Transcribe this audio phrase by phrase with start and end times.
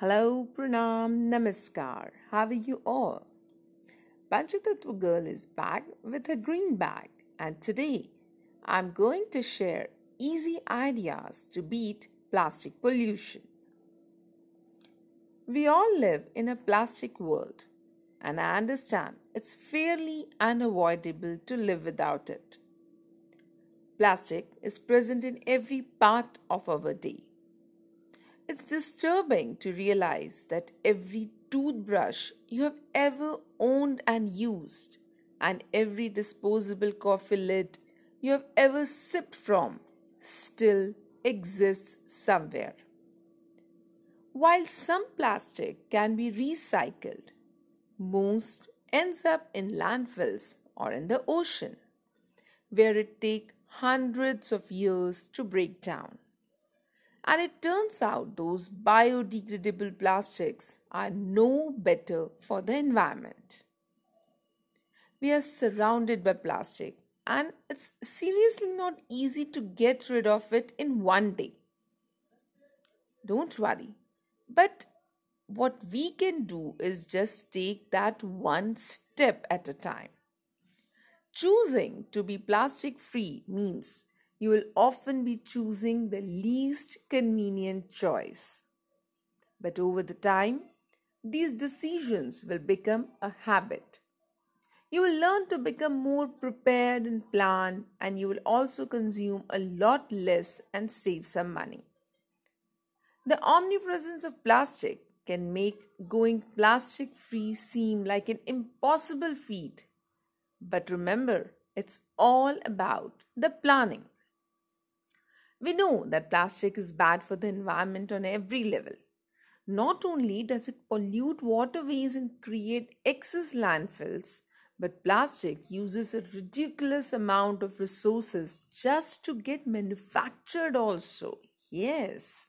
[0.00, 2.10] Hello, Pranam, Namaskar.
[2.30, 3.26] How are you all?
[4.30, 8.08] Panchatattva Girl is back with her green bag, and today
[8.64, 13.42] I'm going to share easy ideas to beat plastic pollution.
[15.48, 17.64] We all live in a plastic world,
[18.20, 22.58] and I understand it's fairly unavoidable to live without it.
[23.98, 27.24] Plastic is present in every part of our day
[28.48, 34.96] it's disturbing to realize that every toothbrush you have ever owned and used,
[35.40, 37.78] and every disposable coffee lid
[38.20, 39.80] you have ever sipped from,
[40.18, 42.74] still exists somewhere.
[44.32, 47.30] While some plastic can be recycled,
[47.98, 51.76] most ends up in landfills or in the ocean,
[52.70, 56.18] where it takes hundreds of years to break down.
[57.24, 63.64] And it turns out those biodegradable plastics are no better for the environment.
[65.20, 70.72] We are surrounded by plastic, and it's seriously not easy to get rid of it
[70.78, 71.54] in one day.
[73.26, 73.90] Don't worry,
[74.48, 74.86] but
[75.48, 80.08] what we can do is just take that one step at a time.
[81.32, 84.04] Choosing to be plastic free means
[84.38, 88.62] you will often be choosing the least convenient choice.
[89.60, 90.60] But over the time,
[91.24, 93.98] these decisions will become a habit.
[94.90, 99.58] You will learn to become more prepared and plan, and you will also consume a
[99.58, 101.84] lot less and save some money.
[103.26, 109.84] The omnipresence of plastic can make going plastic free seem like an impossible feat.
[110.60, 114.06] But remember, it's all about the planning.
[115.60, 118.92] We know that plastic is bad for the environment on every level.
[119.66, 124.42] Not only does it pollute waterways and create excess landfills,
[124.78, 131.38] but plastic uses a ridiculous amount of resources just to get manufactured, also.
[131.70, 132.48] Yes.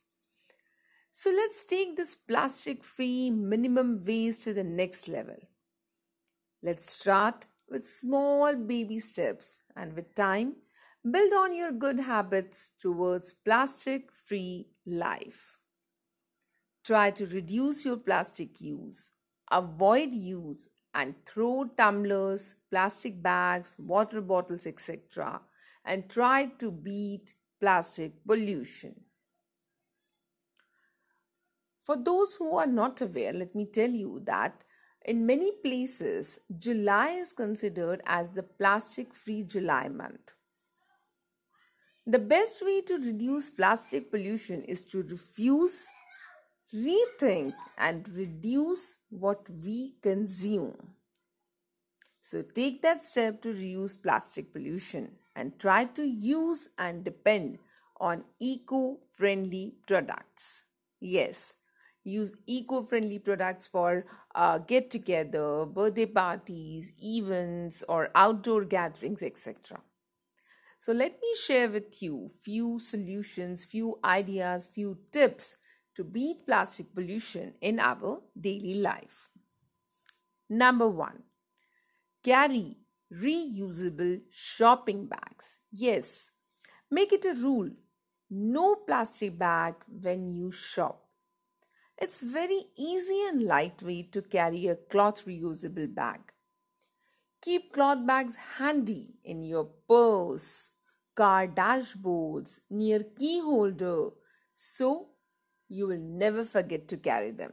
[1.12, 5.38] So let's take this plastic free minimum waste to the next level.
[6.64, 10.56] Let's start with small baby steps, and with time,
[11.12, 15.58] Build on your good habits towards plastic free life.
[16.84, 19.12] Try to reduce your plastic use.
[19.50, 25.40] Avoid use and throw tumblers, plastic bags, water bottles, etc.
[25.86, 28.96] and try to beat plastic pollution.
[31.80, 34.64] For those who are not aware, let me tell you that
[35.06, 40.34] in many places, July is considered as the plastic free July month.
[42.10, 45.94] The best way to reduce plastic pollution is to refuse,
[46.74, 50.96] rethink, and reduce what we consume.
[52.24, 57.60] So take that step to reduce plastic pollution and try to use and depend
[58.00, 60.64] on eco friendly products.
[61.00, 61.58] Yes,
[62.04, 69.80] use eco friendly products for uh, get together, birthday parties, events, or outdoor gatherings, etc.
[70.80, 75.58] So let me share with you few solutions, few ideas, few tips
[75.96, 79.30] to beat plastic pollution in our daily life.
[80.50, 81.24] Number 1.
[82.24, 82.78] Carry
[83.14, 85.58] reusable shopping bags.
[85.72, 86.32] Yes,
[86.90, 87.72] make it a rule.
[88.30, 91.06] No plastic bag when you shop.
[91.98, 96.22] It's very easy and lightweight to carry a cloth reusable bag.
[97.50, 100.70] Keep cloth bags handy in your purse,
[101.16, 104.10] car dashboards, near key holder,
[104.54, 105.08] so
[105.68, 107.52] you will never forget to carry them.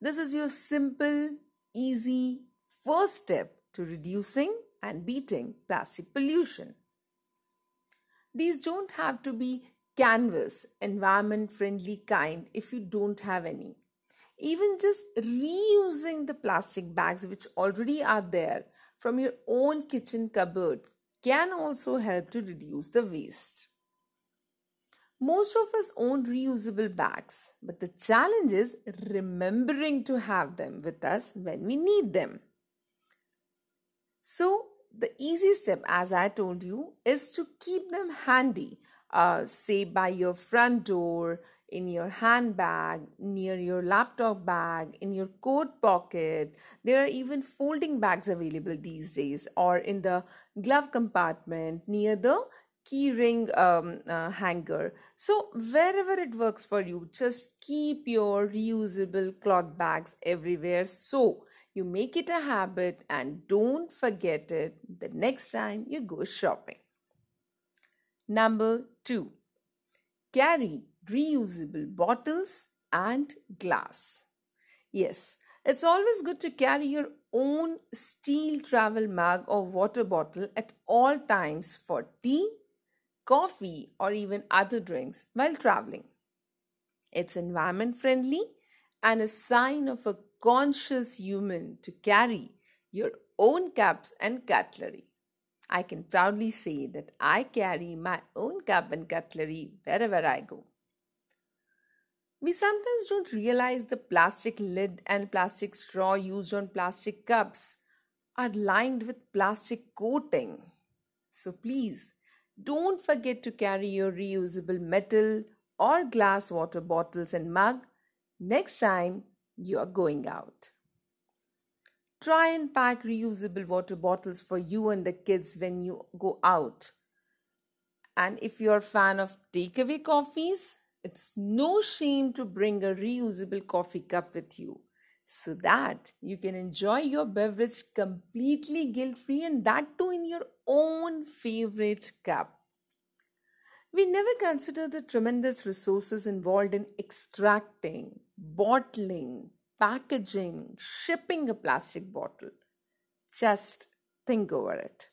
[0.00, 1.30] This is your simple,
[1.74, 2.42] easy
[2.84, 6.76] first step to reducing and beating plastic pollution.
[8.32, 9.64] These don't have to be
[9.96, 13.74] canvas, environment friendly kind if you don't have any
[14.40, 18.64] even just reusing the plastic bags which already are there
[18.98, 20.80] from your own kitchen cupboard
[21.22, 23.68] can also help to reduce the waste.
[25.20, 28.76] Most of us own reusable bags, but the challenge is
[29.10, 32.40] remembering to have them with us when we need them.
[34.22, 38.78] So, the easy step, as I told you, is to keep them handy,
[39.10, 41.40] uh, say by your front door,
[41.72, 46.54] in your handbag, near your laptop bag, in your coat pocket.
[46.84, 50.24] There are even folding bags available these days, or in the
[50.60, 52.44] glove compartment near the
[52.84, 54.94] key ring um, uh, hanger.
[55.16, 60.84] So, wherever it works for you, just keep your reusable cloth bags everywhere.
[60.86, 61.44] So,
[61.74, 66.78] you make it a habit and don't forget it the next time you go shopping.
[68.28, 69.32] Number two,
[70.32, 74.24] carry reusable bottles and glass.
[74.92, 80.72] Yes, it's always good to carry your own steel travel mug or water bottle at
[80.86, 82.48] all times for tea,
[83.24, 86.04] coffee, or even other drinks while traveling.
[87.12, 88.42] It's environment friendly
[89.02, 92.52] and a sign of a conscious human to carry
[92.90, 95.06] your own cups and cutlery.
[95.68, 100.66] I can proudly say that I carry my own cup and cutlery wherever I go.
[102.42, 107.76] We sometimes don't realize the plastic lid and plastic straw used on plastic cups
[108.36, 110.58] are lined with plastic coating.
[111.30, 112.14] So please
[112.62, 115.44] don't forget to carry your reusable metal
[115.78, 117.86] or glass water bottles and mug
[118.38, 119.24] next time
[119.56, 120.70] you are going out.
[122.22, 126.92] Try and pack reusable water bottles for you and the kids when you go out.
[128.16, 133.66] And if you're a fan of takeaway coffees, it's no shame to bring a reusable
[133.66, 134.80] coffee cup with you
[135.26, 140.46] so that you can enjoy your beverage completely guilt free and that too in your
[140.66, 142.58] own favorite cup.
[143.92, 152.50] We never consider the tremendous resources involved in extracting, bottling, packaging, shipping a plastic bottle.
[153.36, 153.86] Just
[154.26, 155.08] think over it.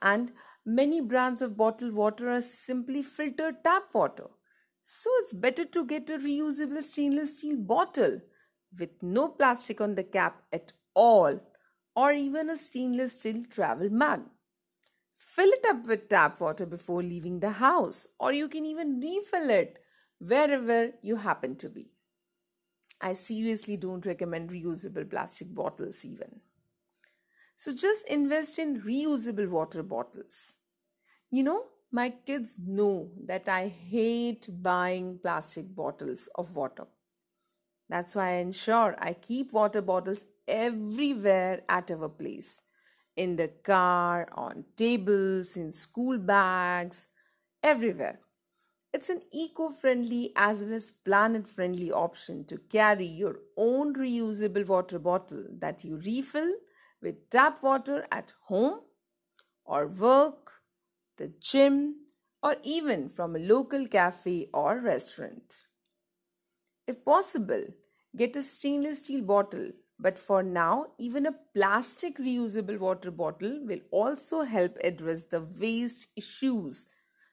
[0.00, 0.32] And
[0.64, 4.28] many brands of bottled water are simply filtered tap water
[4.90, 8.22] so it's better to get a reusable stainless steel bottle
[8.78, 11.38] with no plastic on the cap at all
[11.94, 14.22] or even a stainless steel travel mug.
[15.18, 19.50] Fill it up with tap water before leaving the house or you can even refill
[19.50, 19.78] it
[20.20, 21.90] wherever you happen to be.
[22.98, 26.40] I seriously don't recommend reusable plastic bottles even.
[27.58, 30.56] So just invest in reusable water bottles.
[31.30, 36.86] You know, my kids know that I hate buying plastic bottles of water.
[37.88, 42.62] That's why I ensure I keep water bottles everywhere at our place
[43.16, 47.08] in the car, on tables, in school bags,
[47.62, 48.20] everywhere.
[48.92, 54.66] It's an eco friendly as well as planet friendly option to carry your own reusable
[54.66, 56.52] water bottle that you refill
[57.02, 58.80] with tap water at home
[59.64, 60.47] or work
[61.18, 61.96] the gym,
[62.42, 65.64] or even from a local cafe or restaurant.
[66.86, 67.64] If possible,
[68.16, 73.80] get a stainless steel bottle, but for now, even a plastic reusable water bottle will
[73.90, 76.86] also help address the waste issues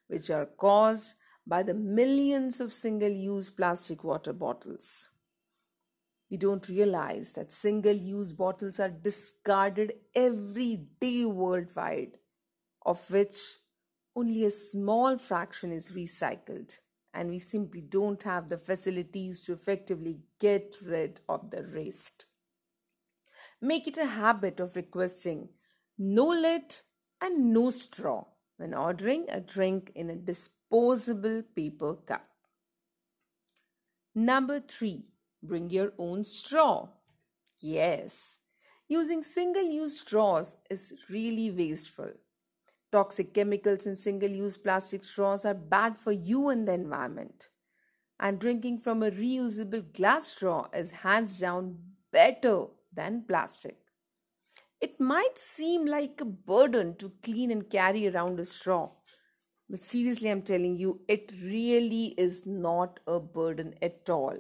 [0.08, 1.14] which are caused
[1.48, 5.10] by the millions of single use plastic water bottles.
[6.30, 12.18] We don't realize that single use bottles are discarded every day worldwide,
[12.84, 13.60] of which
[14.16, 16.80] only a small fraction is recycled,
[17.14, 22.26] and we simply don't have the facilities to effectively get rid of the rest.
[23.62, 25.50] Make it a habit of requesting
[25.98, 26.82] no lid
[27.22, 28.26] and no straw
[28.58, 32.28] when ordering a drink in a disposable paper cup.
[34.14, 35.10] Number three,
[35.42, 36.90] bring your own straw.
[37.60, 38.40] Yes,
[38.88, 42.12] using single use straws is really wasteful.
[42.96, 47.50] Toxic chemicals in single use plastic straws are bad for you and the environment.
[48.22, 51.78] And drinking from a reusable glass straw is hands down
[52.14, 53.76] better than plastic.
[54.80, 58.92] It might seem like a burden to clean and carry around a straw,
[59.70, 64.38] but seriously, I'm telling you, it really is not a burden at all.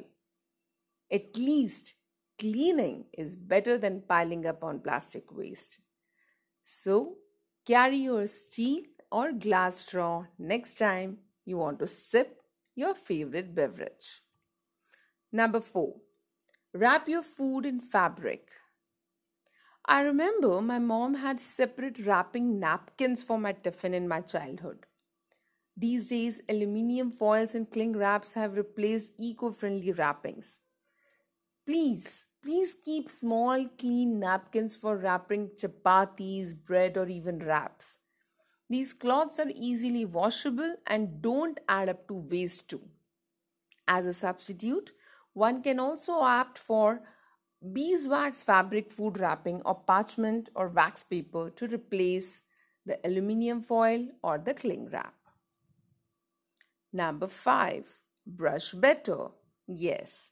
[1.12, 1.96] At least
[2.40, 5.80] cleaning is better than piling up on plastic waste.
[6.64, 7.18] So,
[7.66, 12.44] Carry your steel or glass straw next time you want to sip
[12.76, 14.22] your favorite beverage.
[15.32, 15.96] Number four,
[16.74, 18.50] wrap your food in fabric.
[19.86, 24.86] I remember my mom had separate wrapping napkins for my tiffin in my childhood.
[25.76, 30.60] These days, aluminium foils and cling wraps have replaced eco friendly wrappings.
[31.66, 37.98] Please Please keep small, clean napkins for wrapping chapatis, bread, or even wraps.
[38.70, 42.82] These cloths are easily washable and don't add up to waste too.
[43.88, 44.92] As a substitute,
[45.34, 47.02] one can also opt for
[47.74, 52.44] beeswax fabric food wrapping or parchment or wax paper to replace
[52.86, 55.16] the aluminium foil, or the cling wrap.
[56.94, 57.98] Number 5.
[58.28, 59.30] Brush better.
[59.66, 60.30] Yes.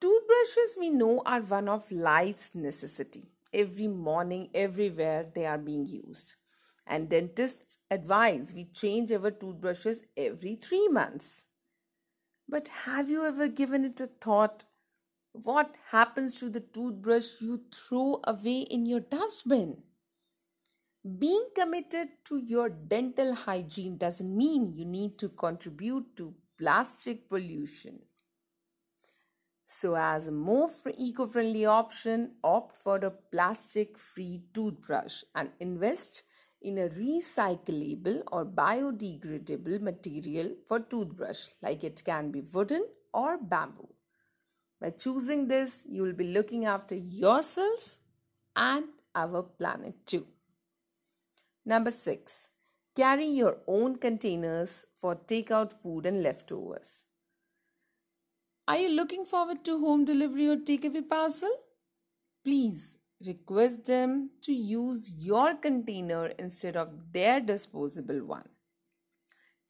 [0.00, 3.28] Toothbrushes we know are one of life's necessity.
[3.52, 6.36] Every morning, everywhere they are being used.
[6.86, 11.44] And dentists advise we change our toothbrushes every three months.
[12.48, 14.64] But have you ever given it a thought?
[15.32, 19.82] What happens to the toothbrush you throw away in your dustbin?
[21.18, 28.00] Being committed to your dental hygiene doesn't mean you need to contribute to plastic pollution.
[29.72, 36.24] So, as a more eco friendly option, opt for a plastic free toothbrush and invest
[36.60, 42.84] in a recyclable or biodegradable material for toothbrush like it can be wooden
[43.14, 43.88] or bamboo.
[44.80, 48.00] By choosing this you will be looking after yourself
[48.56, 50.26] and our planet too.
[51.64, 52.50] Number 6
[52.96, 57.06] carry your own containers for takeout food and leftovers
[58.72, 61.54] are you looking forward to home delivery or takeaway parcel
[62.44, 62.98] please
[63.30, 68.48] request them to use your container instead of their disposable one.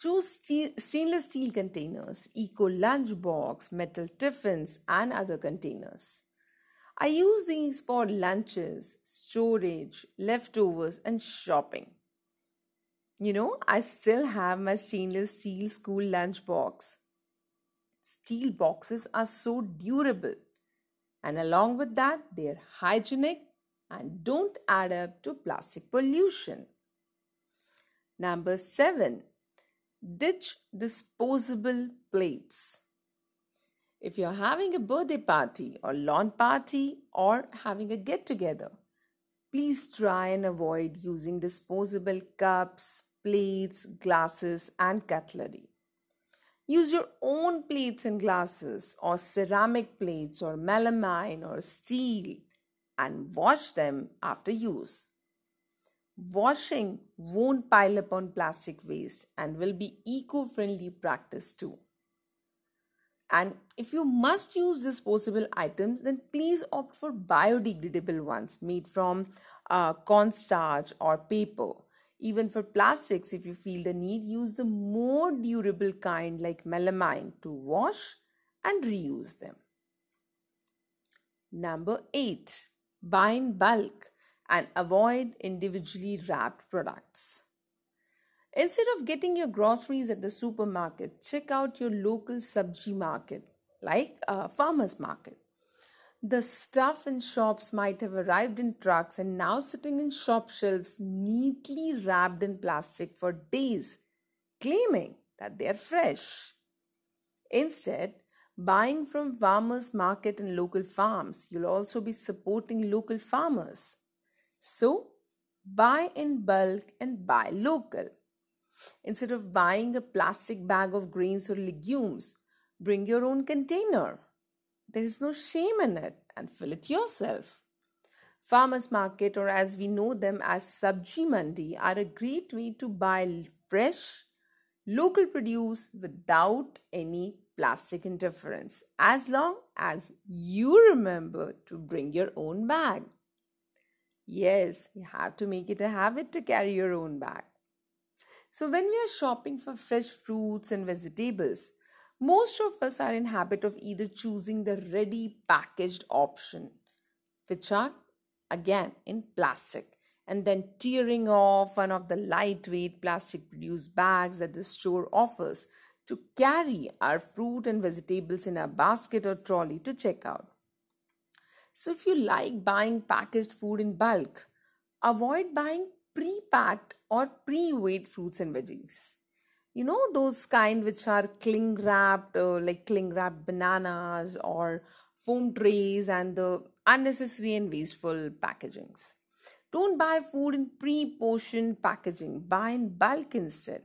[0.01, 0.41] Choose
[0.79, 6.25] stainless steel containers, eco lunchbox, metal tiffins, and other containers.
[6.99, 11.93] I use these for lunches, storage, leftovers, and shopping.
[13.21, 16.97] You know, I still have my stainless steel school lunchbox.
[18.13, 20.35] Steel boxes are so durable
[21.23, 23.41] and along with that, they're hygienic
[23.91, 26.67] and don't add up to plastic pollution.
[28.19, 29.23] Number seven,
[30.17, 32.81] ditch disposable plates.
[34.01, 38.71] If you're having a birthday party or lawn party or having a get together,
[39.53, 45.70] please try and avoid using disposable cups, plates, glasses, and cutlery.
[46.71, 52.37] Use your own plates and glasses, or ceramic plates, or melamine, or steel,
[52.97, 55.09] and wash them after use.
[56.33, 61.77] Washing won't pile up on plastic waste and will be eco friendly practice too.
[63.33, 69.27] And if you must use disposable items, then please opt for biodegradable ones made from
[69.71, 71.73] uh, cornstarch or paper
[72.21, 77.33] even for plastics, if you feel the need, use the more durable kind like melamine
[77.43, 78.17] to wash
[78.65, 79.57] and reuse them.
[81.53, 82.69] Number 8.
[83.03, 84.11] Buy in bulk
[84.49, 87.45] and avoid individually wrapped products.
[88.53, 93.45] Instead of getting your groceries at the supermarket, check out your local sabji market
[93.83, 95.39] like a farmer's market.
[96.23, 100.97] The stuff in shops might have arrived in trucks and now sitting in shop shelves
[100.99, 103.99] neatly wrapped in plastic for days,
[104.61, 106.53] claiming that they are fresh.
[107.51, 108.17] Instead,
[108.57, 113.97] buying from farmers market and local farms, you'll also be supporting local farmers.
[114.61, 115.13] So,
[115.65, 118.09] buy in bulk and buy local.
[119.05, 122.35] Instead of buying a plastic bag of grains or legumes,
[122.79, 124.21] bring your own container.
[124.93, 127.61] There is no shame in it and fill it yourself.
[128.45, 132.89] Farmers market, or as we know them as Sabji Mandi, are a great way to
[132.89, 134.25] buy fresh,
[134.87, 142.67] local produce without any plastic interference, as long as you remember to bring your own
[142.67, 143.05] bag.
[144.27, 147.45] Yes, you have to make it a habit to carry your own bag.
[148.51, 151.75] So, when we are shopping for fresh fruits and vegetables,
[152.21, 156.71] most of us are in habit of either choosing the ready packaged option,
[157.47, 157.93] which are
[158.51, 159.93] again in plastic,
[160.27, 165.67] and then tearing off one of the lightweight plastic produced bags that the store offers
[166.07, 170.49] to carry our fruit and vegetables in a basket or trolley to check out.
[171.73, 174.47] So, if you like buying packaged food in bulk,
[175.03, 179.15] avoid buying pre packed or pre weighed fruits and veggies
[179.75, 184.83] you know those kind which are cling wrapped uh, like cling wrapped bananas or
[185.25, 189.15] foam trays and the unnecessary and wasteful packagings.
[189.73, 192.41] Don't buy food in pre-portioned packaging.
[192.49, 193.83] Buy in bulk instead.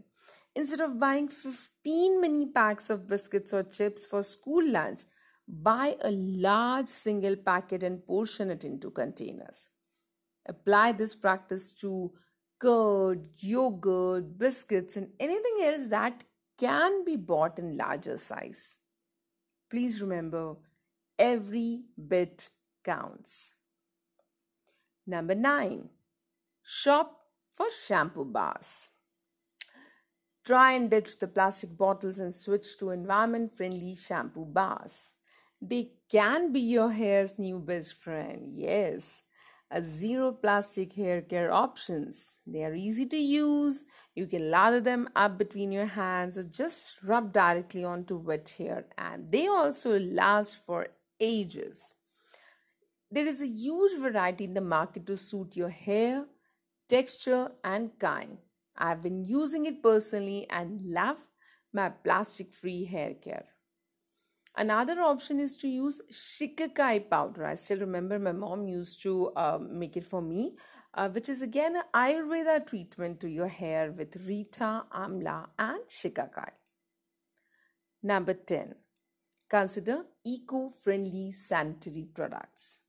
[0.55, 5.01] Instead of buying 15 mini packs of biscuits or chips for school lunch
[5.47, 9.69] buy a large single packet and portion it into containers.
[10.47, 12.13] Apply this practice to
[12.59, 16.23] curd, yogurt, biscuits, and anything else that
[16.57, 18.77] can be bought in larger size.
[19.69, 20.55] Please remember,
[21.19, 22.49] every bit
[22.83, 23.53] counts.
[25.07, 25.89] Number nine,
[26.63, 27.19] shop
[27.53, 28.89] for shampoo bars.
[30.45, 35.13] Try and ditch the plastic bottles and switch to environment friendly shampoo bars.
[35.61, 38.51] They can be your hair's new best friend.
[38.53, 39.23] Yes,
[39.75, 42.39] a zero plastic hair care options.
[42.47, 43.83] They are easy to use.
[44.15, 48.85] You can lather them up between your hands or just rub directly onto wet hair,
[48.97, 50.87] and they also last for
[51.19, 51.93] ages.
[53.11, 56.25] There is a huge variety in the market to suit your hair,
[56.87, 58.37] texture, and kind.
[58.77, 61.17] I've been using it personally and love
[61.73, 63.54] my plastic free hair care.
[64.57, 67.45] Another option is to use shikakai powder.
[67.45, 70.55] I still remember my mom used to uh, make it for me,
[70.93, 76.51] uh, which is again an Ayurveda treatment to your hair with Reetha, Amla, and shikakai.
[78.01, 78.75] Number 10.
[79.49, 82.81] Consider eco friendly sanitary products.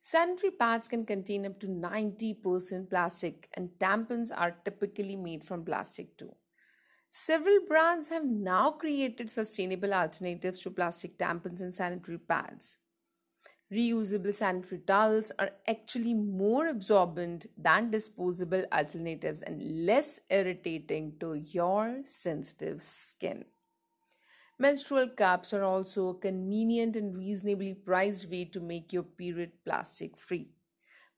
[0.00, 6.16] Sanitary pads can contain up to 90% plastic, and tampons are typically made from plastic
[6.16, 6.34] too.
[7.14, 12.78] Several brands have now created sustainable alternatives to plastic tampons and sanitary pads.
[13.70, 22.00] Reusable sanitary towels are actually more absorbent than disposable alternatives and less irritating to your
[22.02, 23.44] sensitive skin.
[24.58, 30.16] Menstrual cups are also a convenient and reasonably priced way to make your period plastic
[30.16, 30.48] free.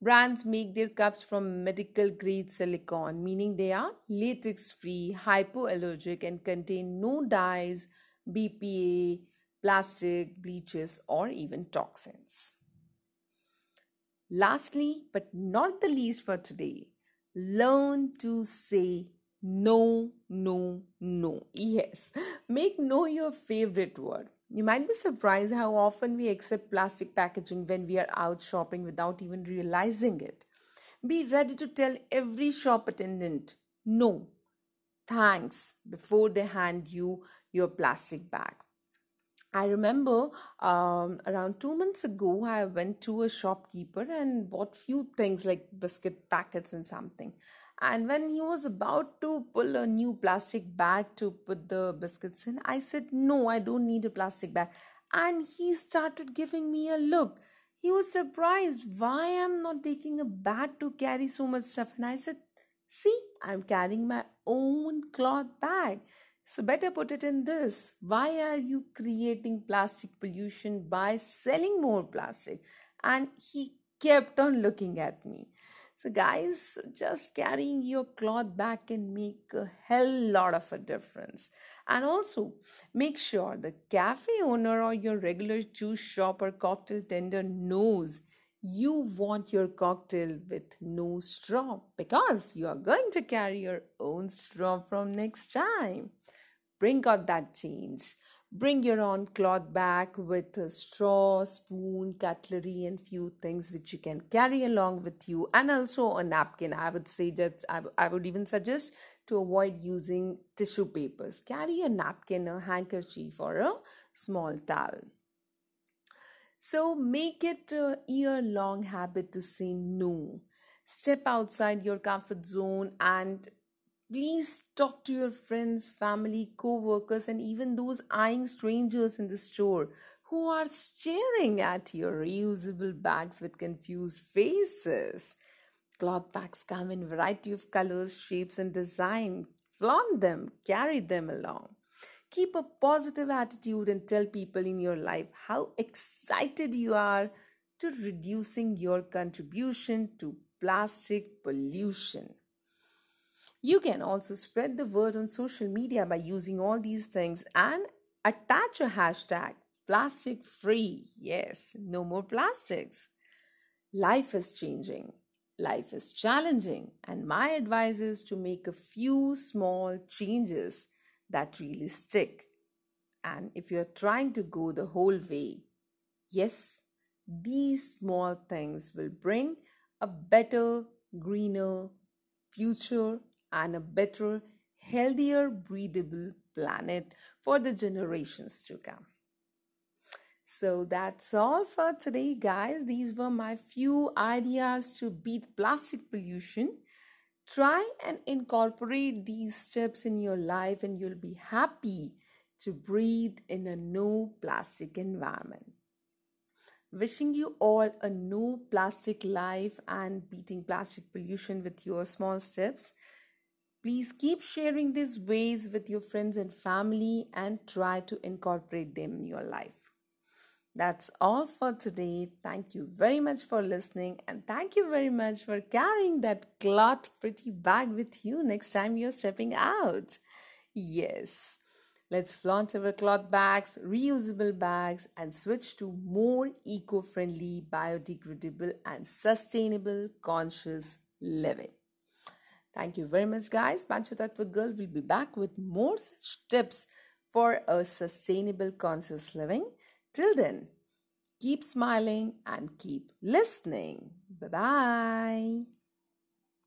[0.04, 6.44] Brands make their cups from medical grade silicone, meaning they are latex free, hypoallergenic, and
[6.44, 7.88] contain no dyes,
[8.30, 9.22] BPA,
[9.62, 12.56] plastic, bleaches, or even toxins.
[14.30, 16.88] Lastly, but not the least for today,
[17.34, 19.06] learn to say
[19.42, 21.46] no, no, no.
[21.54, 22.12] Yes,
[22.48, 24.28] make no your favorite word.
[24.48, 28.84] You might be surprised how often we accept plastic packaging when we are out shopping
[28.84, 30.44] without even realizing it.
[31.06, 34.28] Be ready to tell every shop attendant no,
[35.06, 38.54] thanks before they hand you your plastic bag.
[39.52, 45.08] I remember um, around two months ago, I went to a shopkeeper and bought few
[45.16, 47.32] things like biscuit packets and something.
[47.80, 52.46] And when he was about to pull a new plastic bag to put the biscuits
[52.46, 54.68] in, I said, No, I don't need a plastic bag.
[55.12, 57.38] And he started giving me a look.
[57.80, 61.92] He was surprised why I'm not taking a bag to carry so much stuff.
[61.96, 62.36] And I said,
[62.88, 66.00] See, I'm carrying my own cloth bag.
[66.44, 67.94] So better put it in this.
[68.00, 72.60] Why are you creating plastic pollution by selling more plastic?
[73.02, 75.48] And he kept on looking at me.
[75.96, 81.50] So, guys, just carrying your cloth back can make a hell lot of a difference.
[81.88, 82.54] And also,
[82.92, 88.20] make sure the cafe owner or your regular juice shop or cocktail tender knows
[88.62, 94.28] you want your cocktail with no straw because you are going to carry your own
[94.30, 96.10] straw from next time.
[96.78, 98.14] Bring out that change.
[98.56, 103.98] Bring your own cloth bag with a straw, spoon, cutlery, and few things which you
[103.98, 106.72] can carry along with you, and also a napkin.
[106.72, 107.64] I would say that
[107.98, 108.92] I, would even suggest
[109.26, 111.40] to avoid using tissue papers.
[111.40, 113.72] Carry a napkin, a handkerchief, or a
[114.12, 115.00] small towel.
[116.60, 120.40] So make it a year long habit to say no.
[120.84, 123.50] Step outside your comfort zone and
[124.14, 129.36] Please talk to your friends, family, co workers, and even those eyeing strangers in the
[129.36, 129.88] store
[130.30, 135.34] who are staring at your reusable bags with confused faces.
[135.98, 139.46] Cloth bags come in variety of colors, shapes, and design.
[139.80, 141.70] Flaunt them, carry them along.
[142.30, 147.32] Keep a positive attitude and tell people in your life how excited you are
[147.80, 152.32] to reducing your contribution to plastic pollution.
[153.64, 157.82] You can also spread the word on social media by using all these things and
[158.22, 159.54] attach a hashtag
[159.86, 161.08] plastic free.
[161.18, 163.08] Yes, no more plastics.
[163.94, 165.14] Life is changing,
[165.58, 170.88] life is challenging, and my advice is to make a few small changes
[171.30, 172.44] that really stick.
[173.24, 175.62] And if you're trying to go the whole way,
[176.30, 176.82] yes,
[177.26, 179.56] these small things will bring
[180.02, 180.84] a better,
[181.18, 181.88] greener
[182.50, 183.20] future
[183.54, 184.42] and a better,
[184.78, 189.06] healthier, breathable planet for the generations to come.
[190.46, 192.84] So that's all for today, guys.
[192.86, 196.78] These were my few ideas to beat plastic pollution.
[197.46, 202.14] Try and incorporate these steps in your life, and you'll be happy
[202.60, 205.72] to breathe in a no plastic environment.
[206.92, 212.94] wishing you all a no plastic life and beating plastic pollution with your small steps.
[213.84, 219.14] Please keep sharing these ways with your friends and family and try to incorporate them
[219.14, 219.90] in your life.
[220.74, 222.30] That's all for today.
[222.42, 227.10] Thank you very much for listening and thank you very much for carrying that cloth
[227.20, 230.18] pretty bag with you next time you're stepping out.
[230.72, 231.58] Yes.
[232.10, 239.06] Let's flaunt our cloth bags, reusable bags, and switch to more eco friendly, biodegradable, and
[239.06, 241.72] sustainable conscious living.
[242.74, 243.84] Thank you very much, guys.
[243.84, 246.86] Panchatattva Girl will be back with more such tips
[247.32, 249.64] for a sustainable conscious living.
[250.12, 250.68] Till then,
[251.40, 254.10] keep smiling and keep listening.
[254.40, 255.83] Bye bye.